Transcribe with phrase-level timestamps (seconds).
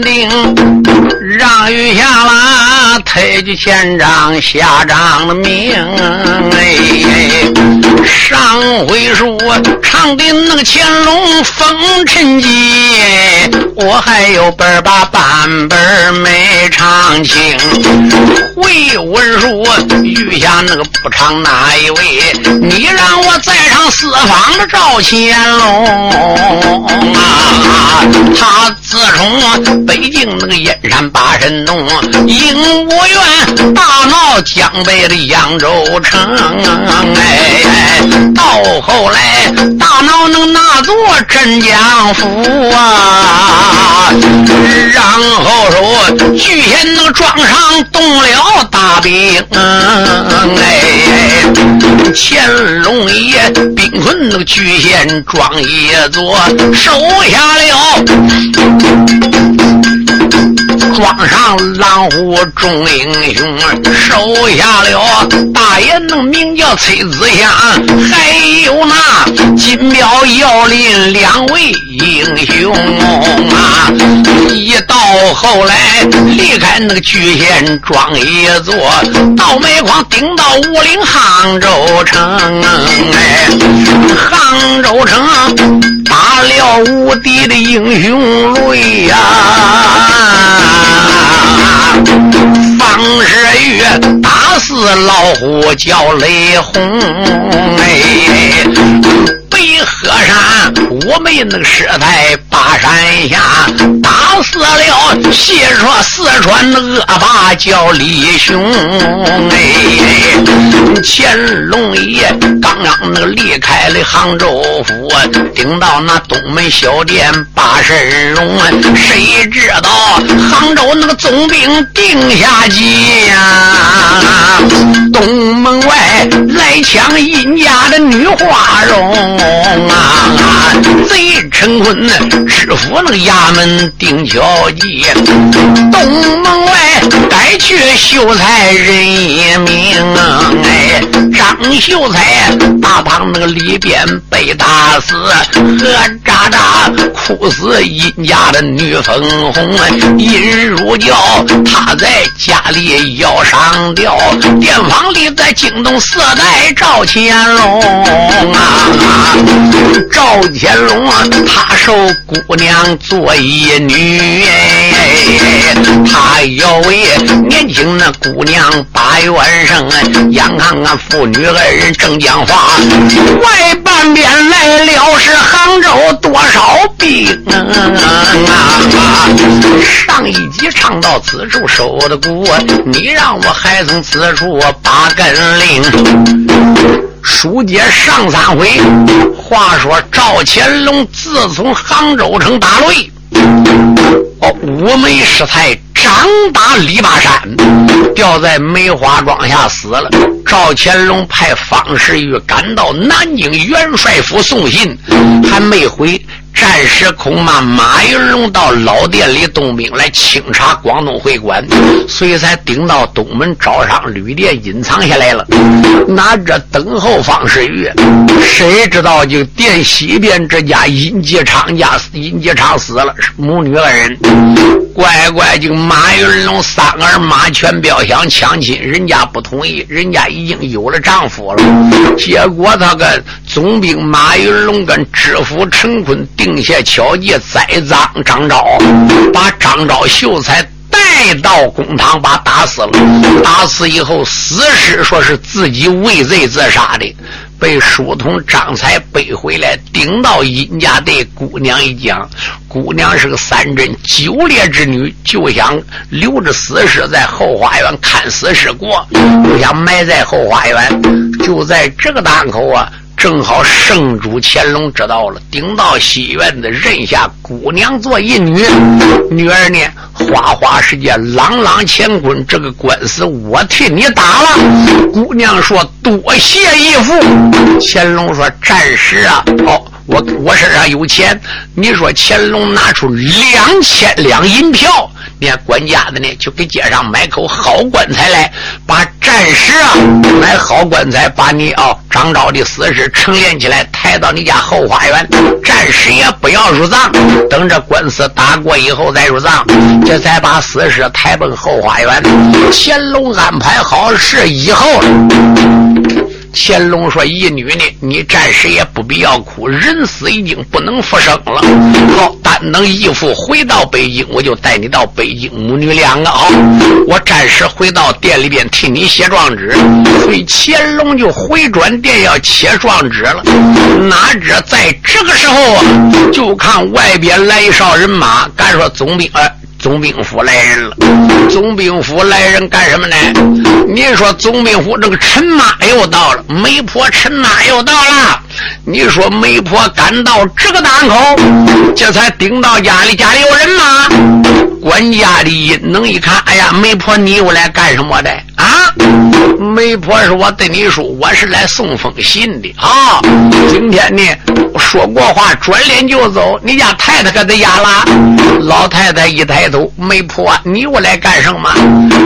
[0.00, 0.67] 定
[3.18, 5.74] 了推举县长下章的命。
[6.52, 6.76] 哎，
[8.06, 9.36] 上回书
[9.82, 12.48] 唱的那个乾隆封臣记，
[13.74, 17.58] 我还有本把半本没唱清。
[18.56, 19.66] 回文书
[20.04, 22.32] 余下那个不唱哪一位？
[22.60, 27.20] 你让我再唱四方的赵乾隆啊！
[28.38, 31.86] 他自从北京那个燕山八神洞，
[32.26, 35.68] 引我院大闹江北的扬州
[36.00, 36.20] 城，
[37.16, 38.00] 哎，
[38.34, 38.42] 到
[38.80, 40.94] 后来大闹那个那座
[41.28, 42.26] 镇江府
[42.70, 44.12] 啊，
[44.92, 45.02] 然
[45.44, 51.44] 后说巨贤那个庄上动了大兵，哎，
[52.14, 56.36] 乾隆爷兵困那个巨贤庄一座，
[56.74, 56.92] 收
[57.30, 57.68] 下了。
[60.98, 63.56] 庄上狼虎众英雄，
[63.94, 67.48] 收下了大爷能名叫崔子祥，
[68.10, 73.92] 还有那金彪、姚林两位英雄啊！
[74.50, 74.96] 一到
[75.36, 78.74] 后来离开那个巨县庄一座，
[79.36, 81.68] 到煤矿顶到武陵杭州
[82.04, 82.20] 城，
[83.12, 83.48] 哎，
[84.16, 85.24] 杭州城
[86.42, 89.16] 了无敌的英雄泪呀！
[92.78, 93.26] 方世
[93.64, 93.82] 玉
[94.22, 94.74] 打死
[95.06, 97.00] 老虎叫雷轰，
[97.78, 97.86] 哎，
[99.68, 103.36] 北河山我们那个师太八山下
[104.02, 108.58] 打死了西说四川恶霸叫李雄，
[109.50, 109.58] 哎，
[111.04, 115.12] 乾隆爷刚刚那个离开了杭州府，
[115.54, 118.58] 顶到那东门小店八神龙，
[118.96, 119.90] 谁知道
[120.50, 124.62] 杭州那个总兵定下计呀？
[125.12, 130.74] 东门外来抢殷家的女花容啊！
[131.08, 132.08] 贼陈坤
[132.46, 135.06] 知府那个衙门定巧计，
[135.90, 139.96] 东门外该去秀才人一名，
[140.62, 141.02] 哎，
[141.34, 144.66] 张秀才大堂那个里边被打
[145.00, 145.86] 死，和
[146.24, 146.58] 渣渣
[147.36, 149.20] 哭死殷家的女粉
[149.52, 151.14] 红，殷如娇，
[151.62, 152.08] 她在
[152.38, 154.16] 家里要上吊，
[154.58, 158.02] 店房里在惊动四代赵乾隆
[158.54, 159.36] 啊，
[160.10, 161.92] 赵乾隆啊，他受
[162.24, 164.42] 姑娘做义女，
[166.10, 166.98] 他要为
[167.48, 172.68] 年轻那姑娘把元生，眼看看父女二人正讲话，
[173.42, 175.88] 外半边来了是杭州
[176.20, 177.56] 多少兵啊！
[180.06, 182.46] 上一集唱到此处收的鼓，
[182.84, 185.82] 你让我还从此处把根令。
[187.22, 188.80] 书接上三回，
[189.36, 193.10] 话说赵乾隆自从杭州城打擂，
[194.40, 196.12] 哦，五眉师太张
[196.52, 197.56] 打李八山，
[198.14, 200.08] 掉在梅花庄下死了。
[200.46, 204.96] 赵乾隆派方世玉赶到南京元帅府送信，
[205.50, 206.20] 还没回。
[206.60, 211.64] 暂时恐怕马云龙到老店里动兵来清查广东会馆，
[212.08, 215.46] 所以才顶到东门招商旅店隐藏下来了，
[216.08, 217.88] 拿着等候方世玉。
[218.42, 224.18] 谁知道就店西边这家殷吉昌家殷吉昌死了，母女二人，
[224.92, 231.62] 乖乖就马云龙三儿马全彪想抢亲，人家不同意，人家已经有了丈夫了。
[232.16, 236.47] 结果他跟总兵马云龙跟知府陈坤定。
[236.48, 238.64] 定下巧计栽赃张昭，
[239.34, 242.90] 把张昭秀才带到公堂，把打死了。
[243.44, 247.14] 打死以后，死尸说是自己畏罪自杀的，
[247.58, 252.26] 被书童张才背回来，顶到殷家对姑娘一讲，
[252.66, 255.78] 姑娘是个三贞九烈之女，就想
[256.08, 259.06] 留着死尸在后花园看死尸过，
[259.44, 261.02] 不想埋在后花园。
[261.44, 262.90] 就在这个档口啊。
[263.18, 268.64] 正好圣主乾隆知道了，顶到西院子认下姑娘做义女，
[269.28, 269.78] 女儿呢，
[270.12, 274.48] 花花世界，朗朗乾坤，这个官司我替你打了。
[275.12, 277.12] 姑娘说多谢义父。
[277.80, 279.84] 乾隆说暂时啊，好。
[280.08, 281.40] 我我身上有钱。
[281.76, 285.08] 你说乾隆拿出两千两银票。
[285.40, 288.52] 连管家的呢，就给街上买口好棺材来，
[288.84, 289.94] 把战士啊
[290.40, 295.28] 买好棺材，把你啊张昭的死尸陈列起来，抬到你家后花园。
[295.62, 297.12] 战士也不要入葬，
[297.48, 299.64] 等着官司打过以后再入葬，
[300.04, 302.20] 这才把死尸抬奔后花园。
[302.72, 305.00] 乾隆安排好事以后。
[306.52, 307.84] 乾隆说：“义女呢？
[308.00, 311.62] 你暂时也不必要哭，人死已经不能复生了。
[312.16, 316.46] 好，但等义父回到北京，我就带你到北京，母女两个啊。
[317.06, 319.72] 我暂时回到店里边替你写状纸。
[320.22, 323.42] 所以乾隆就回转店要写状纸了。
[324.08, 325.84] 哪知在这个时候啊，
[326.32, 329.42] 就看外边来一哨人马，敢说总兵啊。”
[329.78, 330.96] 总兵府来人了，
[331.48, 333.16] 总兵府来人干什么呢？
[333.86, 338.40] 你说总兵府这个陈妈又到了，媒婆陈妈又到了。
[338.84, 341.36] 你说媒婆赶到这个档口，
[341.94, 344.08] 这才顶到家里，家里有人吗？
[344.82, 348.30] 管家的一能一看，哎呀，媒婆你又来干什么的？
[348.68, 348.92] 啊，
[349.58, 353.20] 媒婆说我对你说，我是来送封信的啊。
[353.70, 354.22] 今天呢，
[354.78, 356.60] 说过话，转脸就走。
[356.62, 358.04] 你家太太可在家了？
[358.60, 361.72] 老太太一抬头，媒婆，你又来干什么？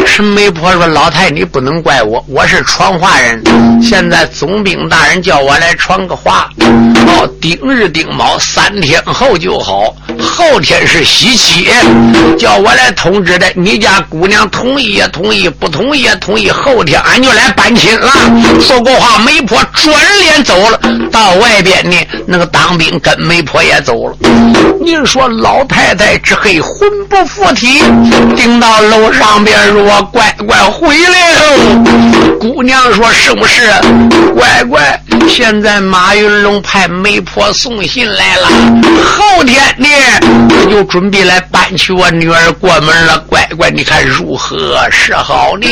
[0.04, 3.42] 是媒婆说，老太你不能怪我，我是传话人。
[3.80, 11.68] 现在总兵大人叫我来传个话，哦，丁日丁卯三天后就好，后天是喜期，
[12.36, 13.46] 叫我来通知的。
[13.54, 16.12] 你家姑娘同意也同意，不同意也。
[16.22, 18.10] 同意后天俺就来搬亲了。
[18.60, 20.80] 说过话，媒婆转脸走了。
[21.10, 21.96] 到外边呢，
[22.26, 24.16] 那个当兵跟媒婆也走了。
[24.80, 27.82] 您说老太太这黑魂不附体，
[28.36, 33.70] 顶到楼上边说：“乖乖回来喽。”姑娘说：“是不是？”
[34.34, 38.48] 乖乖，现在马云龙派媒婆送信来了。
[39.04, 39.88] 后天呢，
[40.68, 43.18] 就准备来搬娶我女儿过门了。
[43.28, 45.66] 乖乖，你看如何是好呢？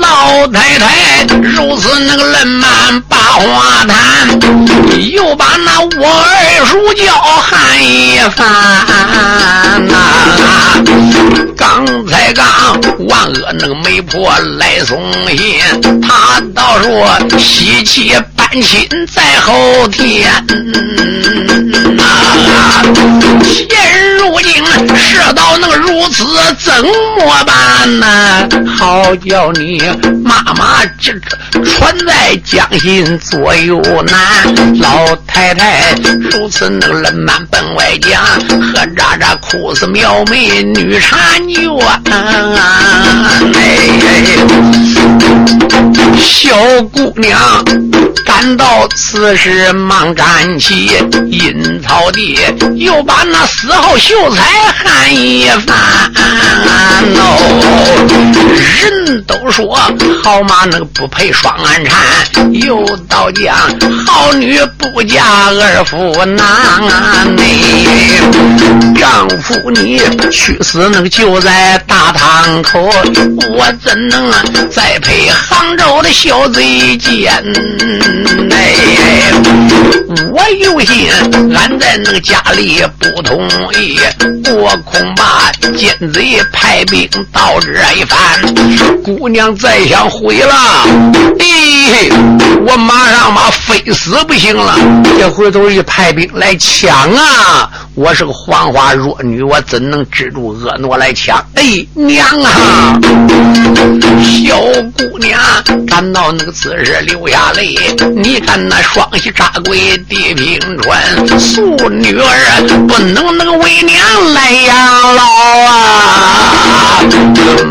[0.00, 3.96] 老太太如此那个冷慢把话谈，
[5.12, 8.46] 又把那我儿叔叫喊一番
[9.86, 9.92] 呐。
[11.56, 12.46] 刚才刚
[13.08, 15.60] 万恶那个媒婆来送信，
[16.00, 18.14] 他倒说喜气
[18.50, 20.26] 搬亲在后天
[21.94, 22.02] 呐。
[23.44, 23.68] 现
[24.16, 24.64] 如今
[24.96, 26.24] 世道能如此，
[26.58, 28.48] 怎么办呢？
[28.66, 29.82] 好叫你
[30.24, 31.12] 妈妈这
[31.62, 34.78] 穿在江心左右难。
[34.78, 35.94] 老太太
[36.30, 38.22] 如此能冷满奔外家，
[38.72, 41.68] 喝喳喳哭死苗眉女婵娟。
[43.54, 43.60] 哎，
[46.16, 46.56] 小
[46.92, 47.64] 姑娘
[48.24, 50.90] 赶到此时忙站起，
[51.30, 52.38] 阴草地
[52.76, 54.42] 又把那死后秀才
[54.72, 55.76] 喊一番
[57.16, 57.22] 哦。
[58.80, 59.76] 人都说
[60.22, 63.56] 好马那个不配双鞍缠，又到讲
[64.06, 67.24] 好女不嫁二夫难啊！
[67.36, 70.00] 你丈夫你
[70.30, 72.80] 去死那个就在大堂口，
[73.50, 74.30] 我怎能
[74.70, 77.32] 再配杭州的小贼奸？
[78.50, 78.74] 哎，
[80.32, 81.08] 我有心
[81.54, 83.98] 俺在那个家里不同意，
[84.50, 88.18] 我恐怕奸贼派兵到这一番。
[89.02, 90.54] 姑娘再想回了，
[91.38, 92.12] 咦，
[92.66, 94.76] 我马上嘛非死不行了。
[95.18, 97.70] 这回头一派兵来抢啊！
[97.94, 101.38] 我是个黄花弱女，我怎能止住婀娜来抢？
[101.54, 102.98] 哎，娘啊！
[104.22, 104.56] 小
[104.96, 105.40] 姑姑娘
[105.86, 107.74] 感到那个此时流下泪。
[108.14, 111.00] 你看那双膝扎跪地平川，
[111.38, 112.28] 素女儿
[112.86, 115.22] 不能那个为娘来养老
[115.66, 117.00] 啊！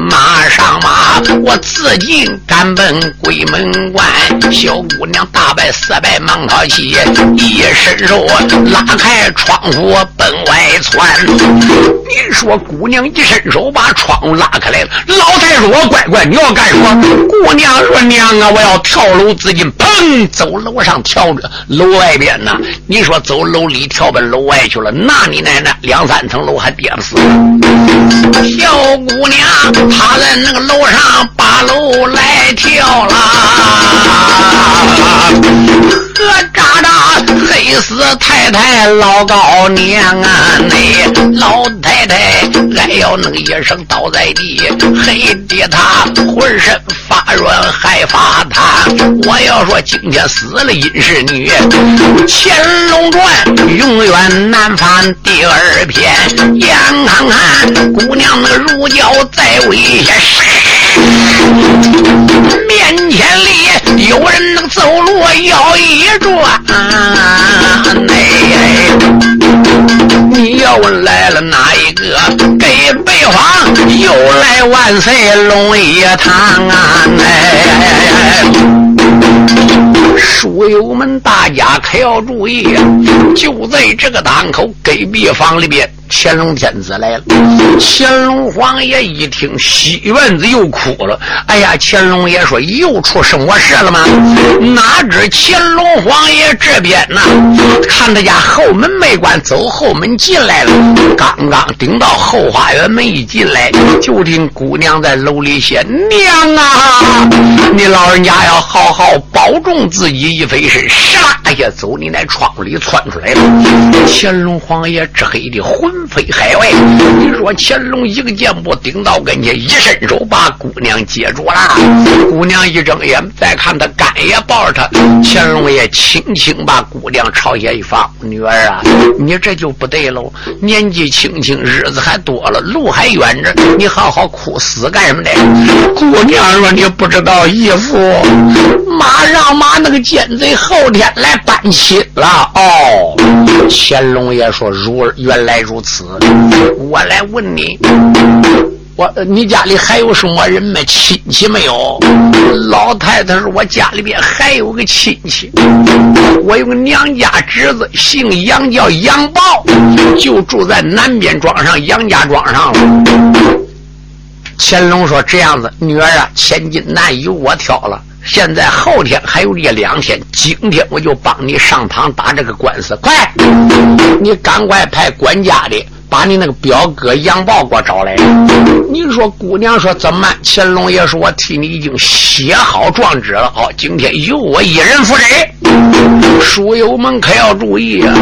[0.09, 4.05] 马上马，我自尽赶奔鬼门关。
[4.51, 6.95] 小姑娘大败四败忙逃起，
[7.35, 8.25] 一伸手
[8.71, 9.95] 拉开窗户。
[10.17, 14.89] 奔外窜，你说姑娘一伸手把窗户拉开来了。
[15.07, 22.57] 老太说：“我乖乖，你要干什么？”姑娘说：“娘啊，我要跳楼自尽。”砰，走楼上跳着楼外边呢。
[22.87, 27.15] 你说走楼里跳奔楼外去了，那你奶奶两三层楼还跌不死。
[28.57, 29.39] 小姑娘
[29.89, 33.15] 她在那个楼上把楼来跳了，
[36.15, 36.87] 呵喳喳
[37.27, 37.36] 黑
[37.75, 38.37] 死太。
[38.49, 42.15] 太老高娘啊，那老太太
[42.77, 44.61] 哎要那个一声倒在地，
[45.05, 48.63] 黑的他浑身发软害发烫。
[49.27, 51.49] 我要说今天死了殷氏女，
[52.25, 53.45] 《乾隆传》
[53.75, 56.09] 永远难翻第二篇。
[56.55, 56.73] 眼
[57.05, 60.15] 看看姑娘那个如胶在危险，
[62.67, 63.49] 面前里
[64.09, 66.61] 有人能走路要一转，
[68.09, 68.15] 哎，
[70.31, 72.17] 你要问来了哪一个？
[72.59, 73.35] 给北方
[73.99, 77.05] 又来万岁龙一堂啊！
[77.19, 77.23] 哎。
[80.17, 82.67] 书友们，大家可要注意，
[83.35, 87.23] 就在这个档口，隔壁房里边，乾隆天子来了。
[87.79, 91.19] 乾隆皇爷一听，西院子又哭了。
[91.47, 94.05] 哎呀，乾隆爷说：“又出什么事了吗？”
[94.75, 97.21] 哪知乾隆皇爷这边呢，
[97.87, 100.71] 看他家后门没关，走后门进来了。
[101.15, 103.71] 刚刚顶到后花园门一进来，
[104.01, 107.29] 就听姑娘在楼里写：“娘啊，
[107.77, 113.41] 你老人家要好好保重自。”己一飞身，唰一下走你那窗户里窜出来了。
[114.07, 116.71] 乾隆皇爷这黑的魂飞海外。
[117.19, 121.77] 你说乾隆一个箭步顶到跟前，一伸手把姑娘接住了。
[122.31, 124.89] 姑娘一睁眼，再看他干也抱着他。
[125.23, 128.81] 乾隆爷轻轻把姑娘朝下一放：“女儿啊，
[129.19, 130.33] 你这就不对喽。
[130.61, 135.29] 年纪轻轻，日子还多了，路还远着，你好好哭死干什么的？”
[135.93, 137.97] 姑娘说：“你不知道一，义父
[138.97, 143.13] 马让马那个。”奸贼后天来搬亲了哦！
[143.69, 146.05] 乾隆爷说：“如原来如此，
[146.89, 147.77] 我来问你，
[148.95, 151.99] 我你家里还有什么人没亲戚没有？”
[152.69, 155.51] 老太太说：“我家里边还有个亲戚，
[156.43, 159.65] 我有个娘家侄子，姓杨，叫杨豹，
[160.17, 162.79] 就住在南边庄上杨家庄上了。”
[164.57, 172.93] 乾隆说：“这样子，女儿啊，千金难由我挑了。”现在后天还有这两天，今天我就帮你上堂打这个官司。
[172.97, 173.31] 快，
[174.19, 178.15] 你赶快派管家的把你那个表哥杨豹给我找来。
[178.89, 180.27] 你说姑娘说怎么？
[180.43, 183.51] 乾隆爷说我替你已经写好状纸了。
[183.55, 185.23] 哦，今天由我一人负责。
[186.41, 188.13] 书友们可要注意啊！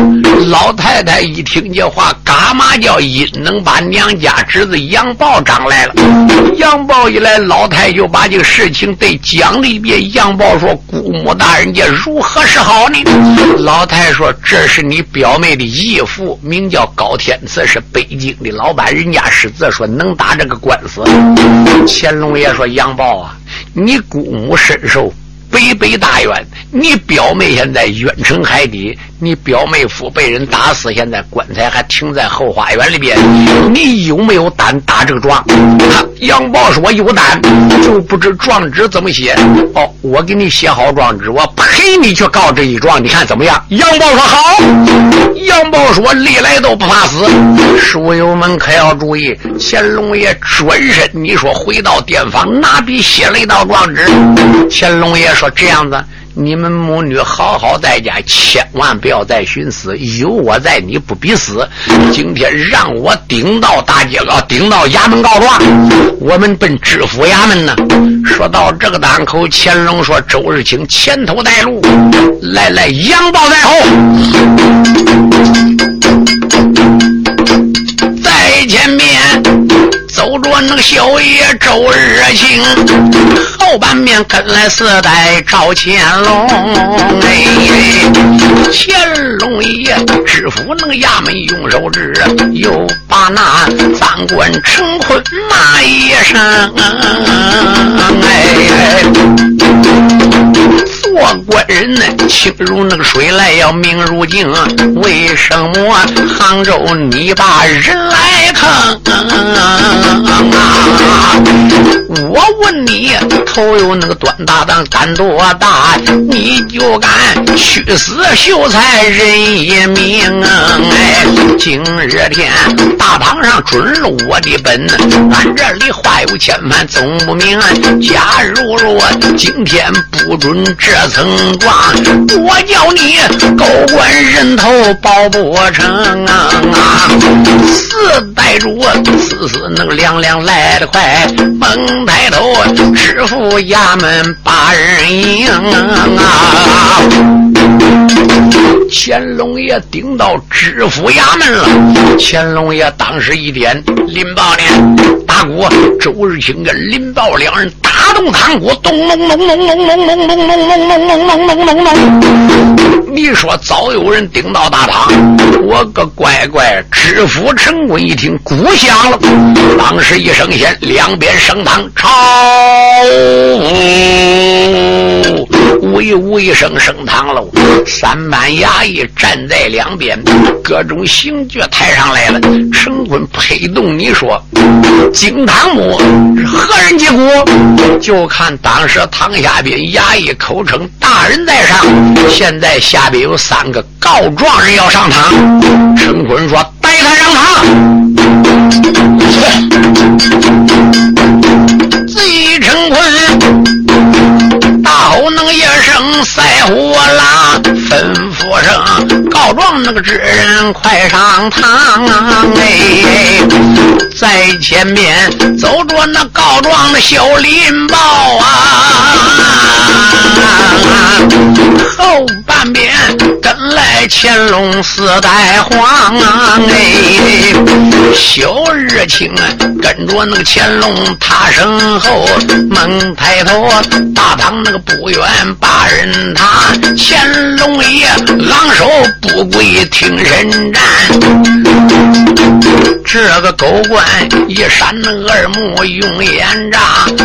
[0.47, 5.93] 老太太一听这话，嘎嘛叫阴能把娘家侄子杨豹找来了。
[6.55, 10.13] 杨豹一来，老太就把这个事情对讲了一遍。
[10.13, 12.97] 杨豹说：“姑母大人家如何是好呢？”
[13.59, 21.03] 老太说：“这是你表妹的义父，名叫高天赐，这北京的老板，人家识字，说能打这个官司。”
[21.85, 23.37] 乾隆爷说：“杨豹啊，
[23.73, 25.13] 你姑母身受。”
[25.55, 33.17] 北北大院，你表妹现在冤沉海底，你表妹夫被人打死，现在棺材还停在后花园里边。
[33.73, 35.41] 你有没有胆打这个状？
[36.19, 37.41] 杨豹说：“有胆，
[37.81, 39.33] 就不知状纸怎么写。
[39.75, 44.57] 哦，我给你写好状纸，我陪你去告这一状，你看怎么样？”杨豹说：“好。”
[45.45, 47.25] 杨豹说：“历来都不怕死。”
[47.79, 54.05] 书友们可要注意，乾隆爷转身，你说回到殿房，拿笔写了一道状纸。
[54.69, 55.44] 乾隆爷说。
[55.51, 59.97] 这样子，你们母女好好在家，千万不要再寻死。
[59.97, 61.67] 有我在，你不必死。
[62.11, 65.59] 今天让我顶到大街上，顶到衙门告状，
[66.19, 67.75] 我们奔知府衙门呢。
[68.25, 71.81] 说到这个档口，乾隆说：“周日清前头带路，
[72.41, 73.75] 来来，杨豹在后，
[78.23, 79.43] 在前面。”
[80.15, 82.63] 走着那个小爷周日清，
[83.75, 86.47] 后半面跟来四代赵乾隆。
[87.19, 87.43] 哎，
[88.71, 89.93] 乾隆爷
[90.25, 92.13] 知府那个衙门用手指，
[92.53, 93.67] 又把那
[93.99, 96.39] 赃官陈坤骂一声。
[98.23, 98.55] 哎。
[101.15, 104.51] 做官人呢，清如那个水来，要明如镜。
[104.95, 105.97] 为什么
[106.37, 106.77] 杭州
[107.09, 108.69] 你把人来坑？
[108.69, 109.71] 啊
[112.17, 113.11] 我问你，
[113.45, 115.95] 头有那个短大胆，胆多大？
[116.29, 117.09] 你就敢
[117.55, 120.43] 屈死秀才人一命？
[120.43, 121.25] 哎，
[121.57, 122.51] 今日天
[122.97, 124.85] 大堂上准了我的本，
[125.31, 127.57] 俺这里话有千万总不明。
[128.01, 129.01] 假如若
[129.37, 131.04] 今天不准这。
[131.09, 131.93] 曾挂，
[132.39, 133.19] 我叫你
[133.55, 134.69] 高官人头
[135.01, 136.49] 保不成啊！
[137.65, 138.81] 四代主，
[139.19, 141.27] 死死能凉凉来得快，
[141.59, 142.53] 猛抬头，
[142.95, 147.01] 师傅衙门把人迎啊！
[148.97, 151.67] 乾隆爷顶到知府衙门了。
[152.17, 154.63] 乾隆爷当时一点，林豹呢？
[155.27, 155.67] 打鼓，
[155.99, 161.91] 周日清跟林豹两人打动堂鼓，咚咚咚咚咚咚咚咚咚咚咚咚咚咚咚咚。
[163.13, 165.11] 你说早有人顶到大堂，
[165.67, 166.81] 我个乖乖！
[166.89, 169.19] 知府陈坤一听鼓响了，
[169.77, 172.07] 当时一声先，两边升堂朝。
[175.81, 177.49] 呜呜一声升堂喽，
[177.85, 180.21] 三班衙役站在两边，
[180.63, 182.39] 各种刑具抬上来了。
[182.71, 184.41] 陈坤拍动你说
[185.13, 185.99] ：“金堂木
[186.37, 187.29] 是何人击鼓？”
[187.99, 191.85] 就看当时堂下边衙役口称大人在上，
[192.29, 195.33] 现在下边有三个告状人要上堂。
[195.97, 197.65] 陈坤说：“带他上堂。”
[202.07, 202.97] 贼陈坤，
[204.83, 213.41] 大吼能一声赛虎狼，吩说声告状那个纸人快上堂啊哎，
[214.19, 217.97] 在前面走着那告状的小林豹
[218.37, 218.45] 啊，
[221.97, 222.93] 后半边
[223.41, 226.15] 跟来乾隆四代皇
[226.69, 227.51] 哎，
[228.13, 229.33] 小日清
[229.81, 232.27] 跟着那个乾隆他身后，
[232.69, 233.67] 猛抬头
[234.13, 235.19] 大堂那个不远
[235.59, 238.07] 把人他，乾隆爷
[238.39, 238.89] 昂首
[239.21, 240.83] 不跪听人战，
[243.05, 244.05] 这个狗官
[244.47, 246.79] 一闪那耳目用眼眨，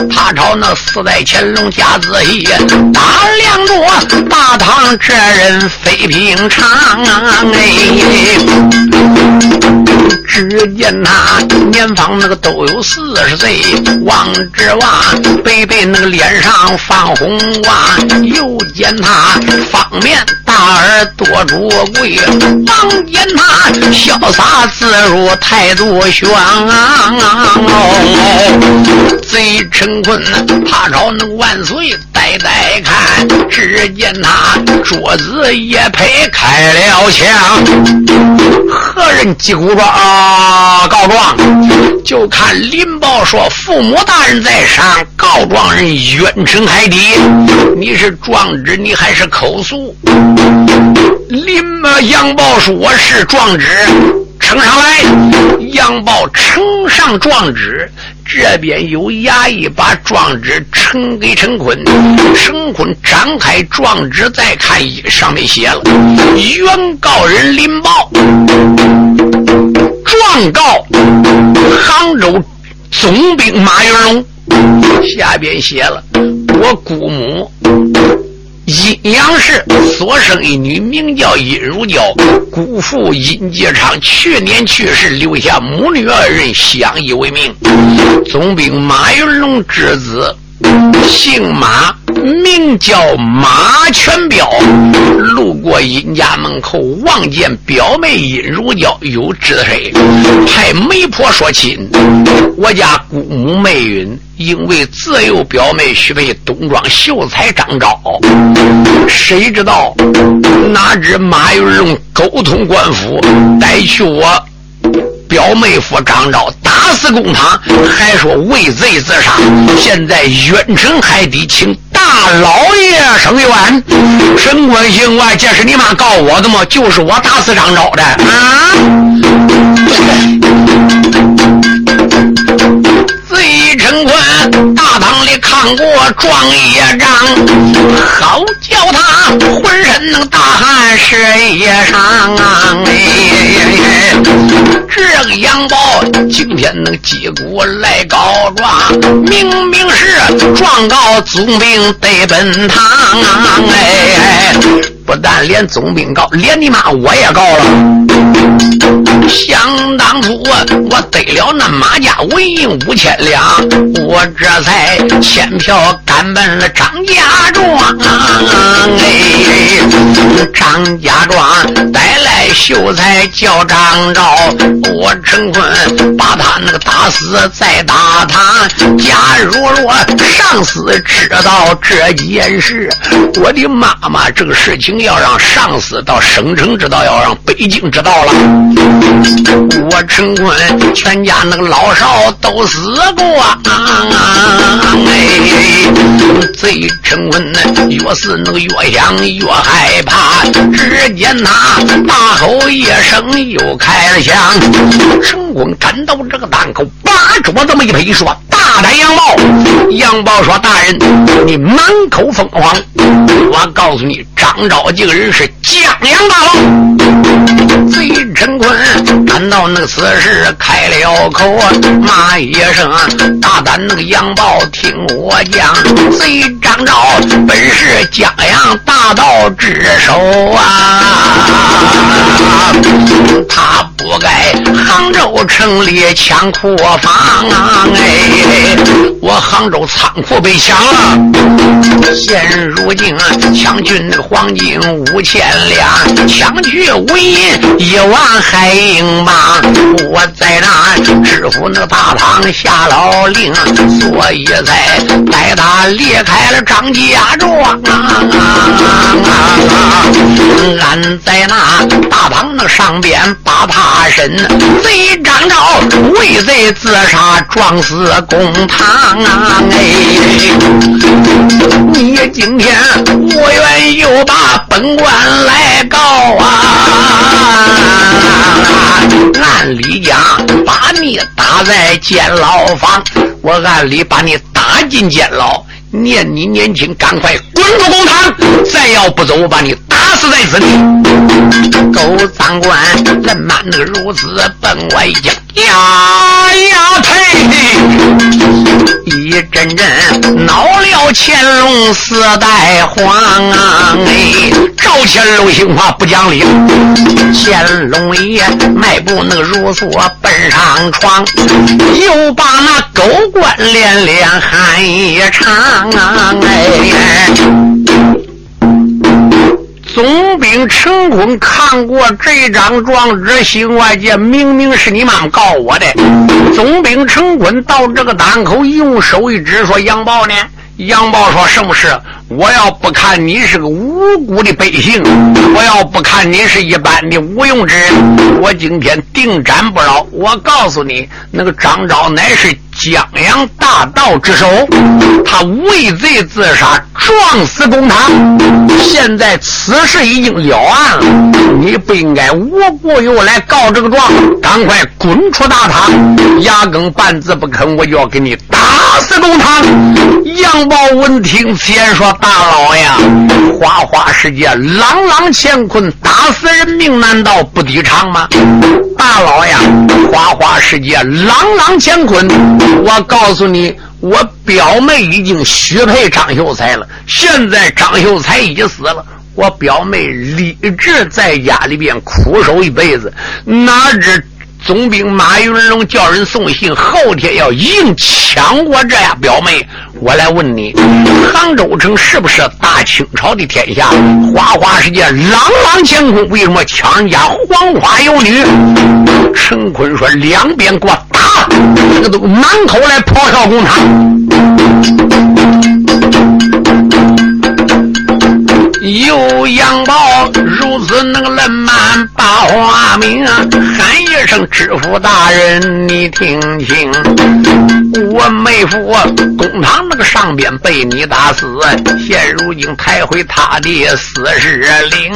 [0.08, 2.48] 他朝那四代乾隆家仔细
[2.92, 3.74] 打量着
[4.28, 6.64] 大唐这人非平常
[7.52, 8.38] 哎。
[10.26, 11.40] 只见他
[11.70, 13.60] 年方那个都有四十岁，
[14.04, 15.02] 望之娃
[15.44, 19.38] 背背那个脸上泛红袜，又见他
[19.70, 20.24] 方面
[20.60, 21.56] 大耳朵着
[21.94, 22.18] 贵，
[22.66, 26.68] 望见他潇洒自如态度轩昂。
[29.26, 30.22] 贼陈坤
[30.70, 31.96] 他朝能万岁
[32.38, 37.26] 再看，只见他桌子也配开了枪，
[38.68, 39.88] 何人击鼓状？
[39.88, 40.86] 啊！
[40.88, 41.36] 告状，
[42.04, 46.99] 就看林豹说：“父母大人在上，告状人冤沉海底。
[47.76, 49.95] 你是状纸，你还是口诉？”
[51.28, 53.66] 林嘛杨豹说：“我是状纸，
[54.50, 55.04] 呈上来。”
[55.73, 57.89] 杨豹呈上状纸，
[58.26, 61.78] 这边有衙役把状纸呈给陈坤。
[62.34, 65.80] 陈坤张开状纸，再看上面写了
[66.58, 68.10] ：“原告人林豹。”
[70.04, 70.60] 状告
[71.80, 72.43] 杭州
[72.91, 74.25] 总兵马云龙，
[75.17, 76.02] 下边写了
[76.60, 77.49] 我姑母
[78.71, 79.65] 阴阳氏
[79.99, 82.00] 所生一女，名叫阴如娇，
[82.52, 87.52] 姑父阴介昌去年去世，留下母女二人相依为命。
[88.26, 90.33] 总兵马云龙之子，
[91.06, 91.94] 姓马。
[92.44, 94.46] 名叫马全彪，
[95.34, 99.90] 路过殷家门口，望见表妹殷如娇有知谁，
[100.46, 101.88] 派媒婆说亲。
[102.58, 107.99] 我家姑母媚云，因为自幼表妹许配东庄秀才张昭，
[109.08, 109.94] 谁知道
[110.75, 113.18] 哪知马云龙沟通官府，
[113.58, 114.44] 带去我。
[115.30, 117.56] 表妹夫张昭打死公堂，
[117.88, 119.34] 还说畏罪自杀，
[119.78, 122.02] 现在远城海底，请大
[122.43, 123.49] 老爷声冤。
[124.36, 126.64] 神官行官，这是你妈告我的吗？
[126.69, 128.75] 就是我打死张昭的啊！
[133.71, 135.87] 贼陈坤大堂里看过
[136.19, 137.09] 状业章，
[138.21, 139.30] 好叫他
[139.63, 141.97] 浑身能大汗湿衣裳
[142.37, 142.76] 啊！
[144.93, 153.61] 这个杨宝今天能击鼓来告状，明明是状告总兵得奔堂啊！
[153.69, 154.52] 哎，
[155.06, 157.65] 不但连总兵告，连你妈我也告了。
[159.28, 160.43] 想当初
[160.91, 163.59] 我得了那马家文银五千两，
[164.06, 167.65] 我这才千票赶奔了张家庄。
[168.99, 169.80] 哎，
[170.52, 172.30] 张家庄带来。
[172.52, 174.37] 秀才叫张昭，
[174.93, 178.69] 我陈坤把他那个打死再打他。
[178.99, 182.91] 假如若上司知道这件事，
[183.43, 188.33] 我的妈妈，这个事情要让上司到省城知道，要让北京知道了，
[189.91, 193.25] 我陈坤全家那个老少都死过。
[195.06, 196.09] 哎，
[196.56, 200.44] 贼陈文呢，越是那个越想越害怕。
[200.73, 204.34] 只见他大吼一声，又开了枪。
[205.60, 209.36] 陈坤赶到这个档口，把桌这么一拍，说：“大胆杨豹！”
[209.92, 210.99] 杨豹说：“大人，
[211.46, 212.75] 你满口疯狂！
[213.52, 216.54] 我告诉你，张昭这个人是江洋大盗。”
[217.92, 221.44] 贼陈坤赶到那个此时开了口，
[222.00, 222.90] 骂一声
[223.42, 225.75] ：“大胆那个杨豹，听我讲，
[226.18, 226.94] 贼张昭
[227.46, 230.14] 本是江洋大盗之首
[230.52, 231.02] 啊！
[233.49, 237.13] 他不该杭州城里抢库房
[237.50, 237.86] 啊！
[237.95, 238.76] 哎，
[239.21, 241.19] 我杭州仓库被抢了，
[242.15, 243.15] 现如今
[243.54, 244.80] 抢去那个黄金
[245.13, 245.86] 五千两，
[246.26, 247.39] 抢去无银
[247.78, 249.34] 一万海英镑。
[250.10, 253.52] 我在那知府那个大堂下了令，
[254.00, 254.99] 所以才
[255.30, 258.23] 带他离开了张家庄啊！
[260.82, 264.36] 俺在那大堂那上边把他审，
[264.82, 265.54] 贼张昭
[266.19, 268.88] 为贼自杀撞死公堂
[269.23, 269.62] 啊！
[269.71, 269.78] 哎，
[271.93, 275.06] 你今天我愿又把本官
[275.47, 275.99] 来告
[276.36, 276.45] 啊！
[279.40, 280.19] 按理讲
[280.66, 283.00] 把你打在监牢房，
[283.40, 285.64] 我按理把你打进监牢。
[285.93, 288.34] 念你年轻，赶快滚出公堂！
[288.73, 289.76] 再要不走，我把你
[290.21, 290.67] 死在此地！
[291.95, 292.78] 狗赃官
[293.23, 294.26] 人满那个如此
[294.61, 295.33] 奔外讲，
[295.65, 295.73] 呀
[296.71, 297.09] 呀呸！
[299.06, 303.09] 一阵阵恼了乾隆四代皇
[303.50, 303.97] 啊！
[304.06, 306.45] 哎，赵乾隆行话不讲理，
[307.35, 309.89] 乾隆爷迈步那个如梭
[310.21, 311.25] 奔上床，
[311.95, 315.50] 又把那狗官连连喊一场
[315.93, 316.35] 啊。
[316.43, 316.59] 哎，
[320.00, 325.84] 总兵陈坤看过这张状纸，心外界明明是你妈告我的。
[326.54, 330.32] 总兵陈坤到这个档口，用手一指，说：“杨豹呢？”
[330.86, 331.88] 杨豹说：“什么事？
[332.28, 335.02] 我要不看你是个无辜的百姓，
[335.54, 340.06] 我要不看你是一般的无用之人，我今天定斩不饶。
[340.10, 344.47] 我告诉你，那个张昭乃是。”江洋大盗之首，
[345.26, 347.99] 他畏罪自杀，撞死公堂。
[348.78, 351.04] 现在此事已经了案了，
[351.60, 354.00] 你不应该无故又来告这个状，
[354.40, 356.16] 赶快滚出大堂！
[356.40, 358.56] 牙根半字不肯，我就要给你打
[359.00, 359.65] 四公堂！
[360.25, 362.84] 杨宝闻听此言，说：“大老爷，
[363.58, 368.28] 花花世界，朗朗乾坤，打死人命难道不抵偿吗？”
[368.97, 369.54] 大老爷，
[370.13, 372.28] 花花世界，朗朗乾坤。
[372.84, 376.86] 我告诉你，我表妹已经许配张秀才了。
[377.06, 383.13] 现在张秀才已死了，我表妹立志在家里边苦守一辈子。
[383.45, 384.23] 哪知
[384.66, 389.66] 总兵马云龙叫人送信，后天要硬抢我这呀表妹。
[390.00, 390.75] 我来问你，
[391.32, 393.88] 杭州城是不是大清朝的天下？
[394.34, 395.12] 花花世界，朗
[395.64, 397.18] 朗乾坤，为什么抢人家
[397.49, 398.44] 黄花有女？
[399.34, 401.49] 陈坤说：“两边给我打，
[401.94, 403.76] 这个都满口来咆哮公堂。”
[408.82, 409.94] 有杨宝
[410.34, 411.59] 如此那个冷
[412.00, 416.91] 满把花名，喊一声知府大人，你听清，
[418.13, 418.78] 我妹夫
[419.36, 421.47] 公堂那个上边被你打死，
[422.06, 425.13] 现如今抬回他的死尸灵，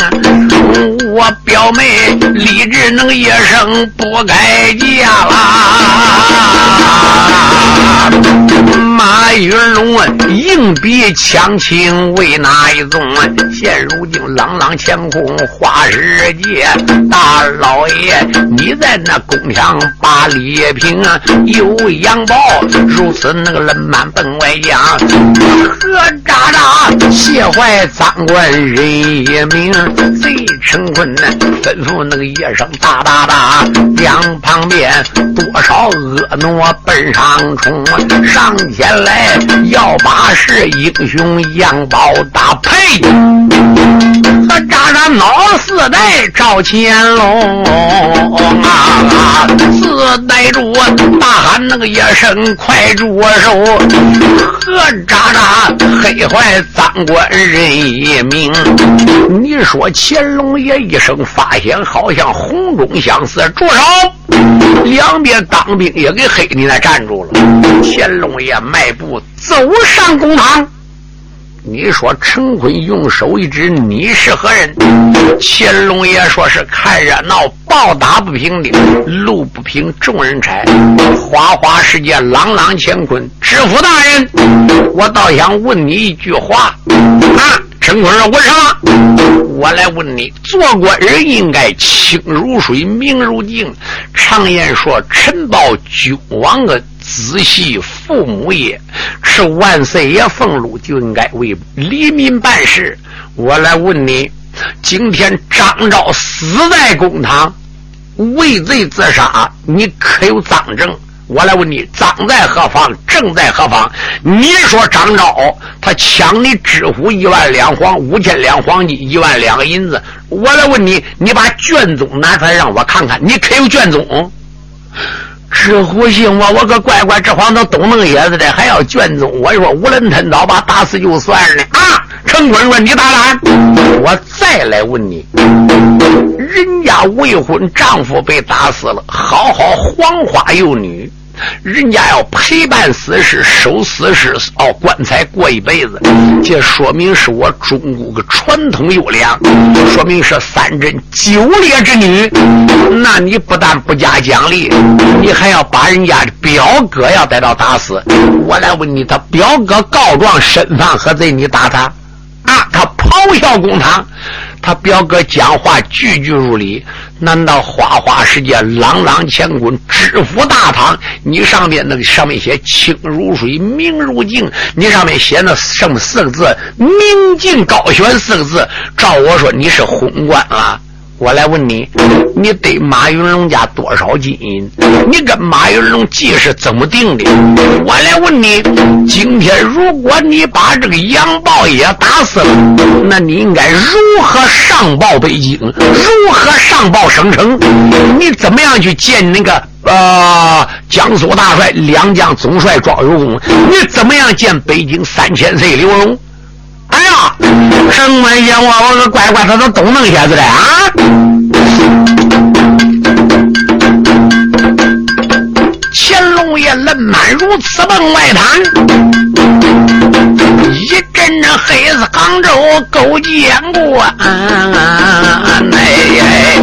[1.15, 5.31] 我表妹立志能一生不改嫁啦。
[8.97, 9.97] 马云龙
[10.29, 13.03] 硬逼强亲为哪一种？
[13.53, 16.67] 现如今朗朗乾坤花世界，
[17.11, 21.03] 大老爷你在那宫墙把礼品，
[21.47, 22.37] 有杨宝
[22.89, 29.73] 如此那个冷满本外将，何渣渣谢坏赃官人一名，
[30.21, 31.15] 贼成坤
[31.63, 33.65] 吩咐那个一声大大大，
[33.97, 34.93] 两旁边
[35.35, 37.85] 多少婀娜奔上冲，
[38.27, 39.39] 上前来
[39.71, 43.01] 要把是英雄杨宝打呸！
[44.49, 45.27] 和渣渣闹
[45.59, 47.63] 似四代赵乾隆
[48.63, 50.73] 啊，四代主
[51.21, 53.53] 大喊那个一声快住我手，
[54.65, 54.73] 何
[55.07, 58.51] 渣渣黑坏赃官人一名。
[59.43, 63.83] 你说乾隆爷一声发现，好像红中相似，住手！
[64.85, 67.31] 两边当兵也给黑你那站住了。
[67.83, 70.67] 乾隆爷迈步走上公堂。
[71.67, 74.77] 你说陈坤用手一指，你是何人？
[75.41, 78.71] 乾隆爷说是看热闹，暴打不平的，
[79.07, 80.63] 路不平众人拆。
[81.17, 84.29] 花花世界，朗朗乾坤，知府大人，
[84.93, 87.57] 我倒想问你一句话啊！
[87.85, 89.45] 陈坤说：“我什么？
[89.59, 93.71] 我来问你，做官人应该清如水，明如镜。
[94.15, 98.81] 常言说，臣报君王的。”子系父母也，
[99.23, 102.99] 吃万岁爷俸禄就应该为黎民办事。
[103.37, 104.31] 我来问你，
[104.81, 107.55] 今天张昭死在公堂，
[108.17, 110.99] 畏罪自杀，你可有赃证？
[111.27, 112.93] 我来问你，赃在何方？
[113.07, 113.91] 正在何方？
[114.23, 124.31] 你说张昭他抢你知府一万两黄五千两黄金一万两银子，我来问你，你把卷宗拿出来让我看看，你可有卷宗？
[125.55, 129.31] 知虎信我，我个乖乖，这话能东弄野子的，还要卷宗？
[129.41, 132.05] 我说无论吞刀，把打死就算了啊！
[132.27, 133.41] 陈坤说：“你大胆？
[134.03, 141.11] 我再来问你，人家未婚丈夫被打死了，好好黄花幼女。”
[141.63, 146.01] 人家要陪伴死尸，守死尸，哦，棺材过一辈子，
[146.45, 149.39] 这说明是我中国个传统优良，
[149.93, 152.31] 说明是三贞九烈之女。
[153.03, 154.71] 那你不但不加奖励，
[155.21, 158.03] 你还要把人家的表哥要带到打死。
[158.47, 161.33] 我来问你，他表哥告状身犯何罪？
[161.33, 161.69] 你打？
[161.69, 161.91] 他
[163.29, 164.07] 咆哮公堂。
[164.61, 166.83] 他表哥讲话句句如理，
[167.19, 170.99] 难道花花世界朗朗乾坤知府大堂？
[171.23, 176.89] 你上面那个上面写清如水明如镜，你上面写那什么四个字明
[177.39, 178.67] 镜高悬四个字？
[178.97, 180.81] 照我说你是昏官啊！
[181.25, 181.89] 我来问你，
[182.37, 184.71] 你对马云龙家多少金银？
[185.11, 187.25] 你跟马云龙计是怎么定的？
[187.87, 188.63] 我来问你，
[189.09, 192.47] 今天如果你把这个杨豹也打死了，
[193.09, 195.59] 那你应该如何上报北京？
[195.61, 197.59] 如何上报省城？
[198.21, 203.41] 你怎么样去见那个呃江苏大帅两江总帅庄有功？
[203.71, 206.19] 你怎么样见北京三千岁刘荣？
[206.95, 207.35] 哎呀，
[207.91, 208.61] 什么呀？
[208.61, 210.93] 我我个乖乖，他都都弄下子了啊！
[215.93, 218.63] 乾隆爷冷满如此奔外滩，
[220.85, 222.51] 一阵阵黑子杭州
[222.91, 224.15] 勾践关。
[225.73, 226.63] 哎，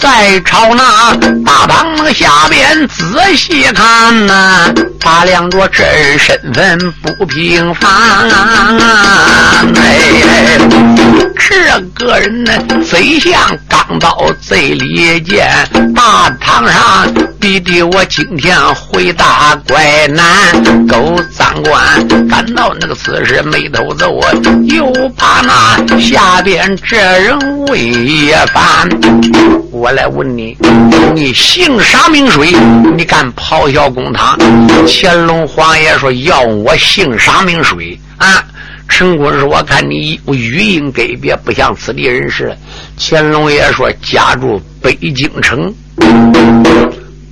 [0.00, 4.72] 在朝那大堂下边仔细看呐。
[4.98, 7.90] 打量着这人身份不平凡，
[9.76, 10.58] 哎，
[11.38, 12.50] 这个人呢，
[12.90, 15.46] 贼像钢刀，嘴里剑。
[15.94, 17.06] 大堂上
[17.38, 20.24] 弟弟，我今天回答怪难。
[20.88, 24.20] 狗三官感到那个此事眉头皱，
[24.66, 28.88] 又怕那下边这人为也烦。
[29.72, 30.56] 我来问你，
[31.14, 32.54] 你姓啥名谁？
[32.96, 34.38] 你敢咆哮公堂？
[34.86, 38.44] 乾隆皇爷说要我姓啥名谁啊？
[38.88, 42.56] 陈坤说：“我看你语音给别，不像此地人士。”
[42.96, 45.74] 乾隆爷说：“家住北京城。”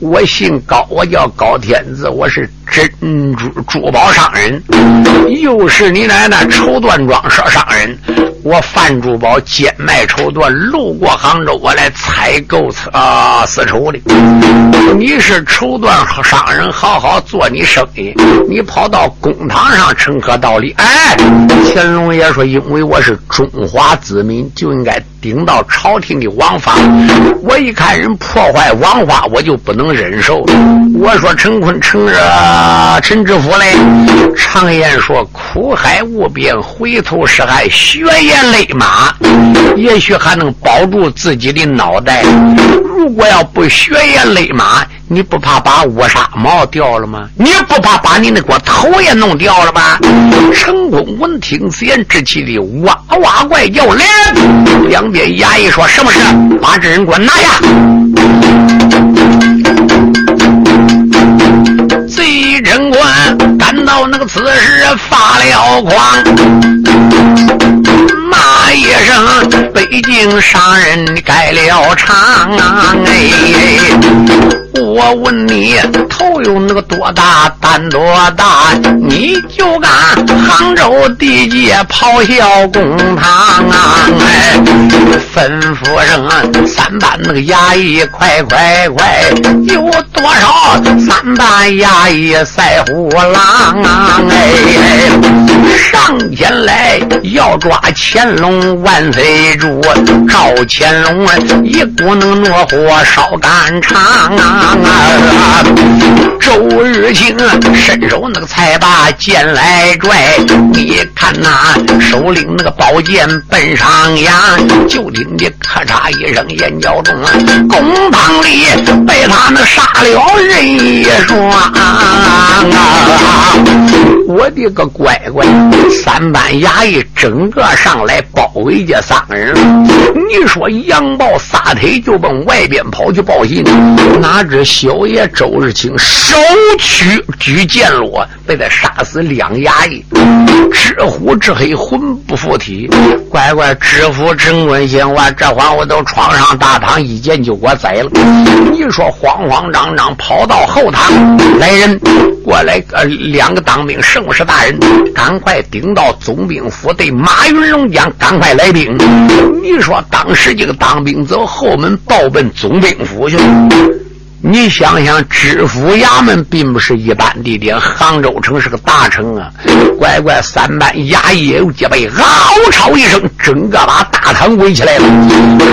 [0.02, 4.60] 我姓高，我叫高天子，我是珍珠珠宝商人，
[5.40, 7.96] 又是你奶奶绸缎庄商商人。
[8.42, 14.00] 我贩珠宝，兼卖绸缎，路过杭州，我来采购啊丝绸的。
[14.98, 18.12] 你是绸缎商人，好好做你生意。
[18.48, 20.74] 你跑到公堂上，成何道理？
[20.78, 21.16] 哎，
[21.72, 25.00] 乾隆爷说，因为我是中华子民，就应该。
[25.22, 26.74] 顶到朝廷的王法，
[27.44, 30.44] 我一看人破坏王法，我就不能忍受。
[30.94, 33.74] 我说陈坤，陈着陈知府嘞，
[34.36, 39.12] 常言说苦海无边，回头是岸，血眼泪马，
[39.76, 42.22] 也许还能保住自己的脑袋。
[42.84, 47.28] 如果要不血眼泪马，你不怕把乌纱帽掉了吗？
[47.36, 49.98] 你不怕把你那个头也弄掉了吗？
[50.54, 54.04] 陈坤闻听此言，之气的哇哇怪叫来，
[54.88, 56.18] 两边衙役说什么事？
[56.60, 58.81] 把这人给我拿下！
[62.92, 66.24] 官感到那个此时发了狂。
[68.30, 72.50] 骂一声，北京商人改了厂，
[73.06, 74.61] 哎。
[74.74, 75.76] 我问你，
[76.08, 78.00] 头有那个多大，胆多
[78.36, 78.72] 大？
[79.00, 79.90] 你就敢
[80.48, 84.08] 杭州地界咆哮公堂啊！
[84.20, 84.58] 哎，
[85.34, 89.30] 吩咐声三班那个衙役，快快快！
[89.68, 94.20] 有多少三班衙役赛虎狼啊？
[94.30, 95.10] 哎，
[95.76, 99.82] 上前来要抓乾隆万岁主，
[100.28, 104.00] 赵乾隆啊一股那怒火烧肝肠
[104.36, 104.61] 啊！
[104.62, 105.64] 啊！
[106.40, 107.36] 周日清
[107.74, 110.38] 伸手那个才把剑来拽，
[110.72, 113.88] 你看那手领那个宝剑奔上
[114.20, 114.34] 扬，
[114.88, 117.30] 就听你咔嚓一声，眼角中啊
[117.68, 118.66] 公堂里
[119.06, 122.64] 被他那杀了人一双啊！
[124.28, 125.44] 我的个乖乖，
[125.90, 129.54] 三班衙役整个上来包围这三个人，
[130.28, 133.64] 你说杨豹撒腿就奔外边跑去报信，
[134.20, 136.36] 哪知小爷周日清手
[136.78, 140.04] 取举剑落，被他杀死两衙役，
[140.72, 142.88] 知虎知黑，魂不附体。
[143.28, 148.10] 乖乖，知府陈坤贤，我这会我都闯上大堂，一剑就给我宰了。
[148.70, 151.98] 你说慌慌张张跑到后堂，来人
[152.44, 154.78] 过来，呃，两个当兵，正是大人，
[155.14, 158.94] 赶快顶到总兵府，对马云龙讲，赶快来兵。
[159.62, 163.68] 你说当时这个当兵走后门，报奔总兵府去了。
[164.44, 169.48] 你想想，知府衙门并不是一般地点，杭州城是个大城啊！
[169.96, 172.24] 乖乖，三班衙役有几倍，嗷
[172.72, 175.06] 吵一声，整个把大堂围起来了。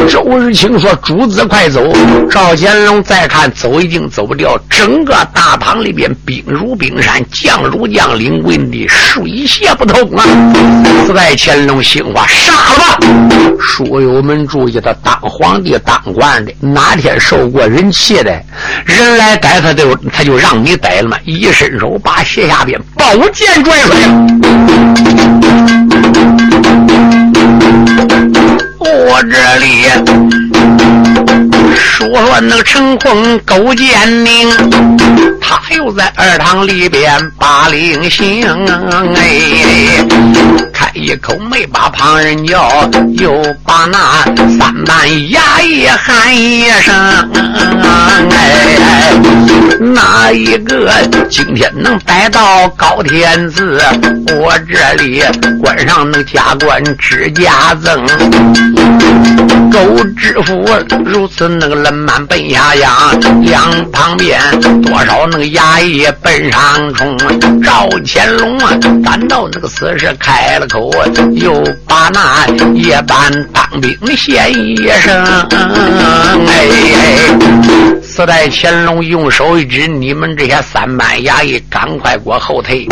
[0.08, 1.82] 周日清说：“主子快走！”
[2.29, 10.23] 赵乾隆再看，走已经走不掉，整个大堂里边兵如冰山，将如将领，问的水泄不通啊！
[11.08, 12.99] 四代乾隆心话：杀了吧！
[13.60, 18.39] 书友们注意，他当皇帝当惯的，哪天受过人气的？
[18.86, 21.17] 人来逮他就他就让你逮了嘛！
[21.26, 24.08] 一伸手把鞋下边宝剑拽出来了。
[28.80, 29.89] 我这里。
[31.76, 34.50] 说说那个陈坤勾践宁，
[35.49, 38.45] 他又在二堂里边把令行，
[39.15, 40.05] 哎，
[40.71, 44.23] 开一口没把旁人叫，又把那
[44.59, 46.95] 三班衙役喊一声，
[48.29, 49.12] 哎，
[49.79, 50.91] 哪一个
[51.31, 53.81] 今天能逮到高天子？
[54.35, 55.23] 我这里
[55.59, 58.05] 官上能加官之加赠，
[59.71, 60.63] 周知府
[61.03, 61.99] 如此那个冷。
[62.09, 64.39] 满奔下江，两旁边
[64.81, 67.17] 多少那衙役奔上冲。
[67.63, 70.91] 赵乾隆啊，赶到那个此时开了口，
[71.34, 75.23] 又把那夜班当兵的先一声，
[76.47, 76.67] 哎。
[78.02, 82.86] 四代乾隆用手一指：“你们这些三班衙役，赶快给我后退！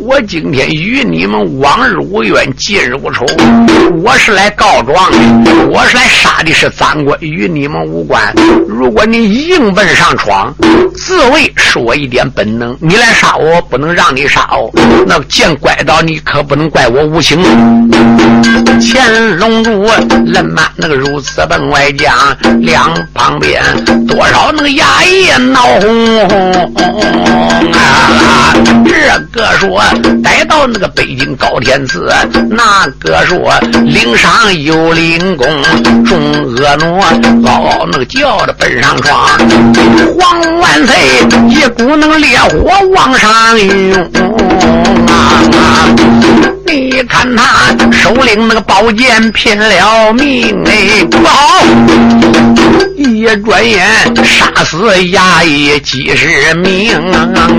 [0.00, 3.24] 我今天与你们往日无冤，近日无仇。
[4.02, 5.18] 我是来告状的，
[5.70, 8.20] 我是来杀的是赃官，与你们无关。
[8.66, 10.52] 如果你硬奔上闯，
[10.94, 12.76] 自卫是我一点本能。
[12.80, 14.68] 你来杀我，不能让你杀我。
[15.06, 17.38] 那见拐到你，可不能怪我无情。”
[18.80, 19.86] 乾隆主
[20.26, 22.12] 人马那个如此奔外将，
[22.60, 23.62] 两旁边
[24.06, 24.50] 多少？
[24.52, 27.00] 那个衙役闹哄哄
[27.72, 28.54] 啊！
[28.84, 29.82] 这个说
[30.22, 32.12] 逮到那个北京高天子，
[32.50, 33.52] 那个说
[33.84, 34.30] 领上
[34.62, 35.46] 有领功，
[36.06, 36.18] 众
[36.56, 36.86] 婀娜
[37.44, 39.28] 嗷嗷那个叫着奔上床，
[40.18, 40.96] 皇万岁！
[41.48, 45.17] 一不能烈火往上涌！
[45.28, 45.88] 啊
[46.66, 51.64] 你看他手领那个宝剑拼了命哎，不好！
[52.96, 53.86] 一转眼
[54.22, 56.94] 杀死衙役几十名，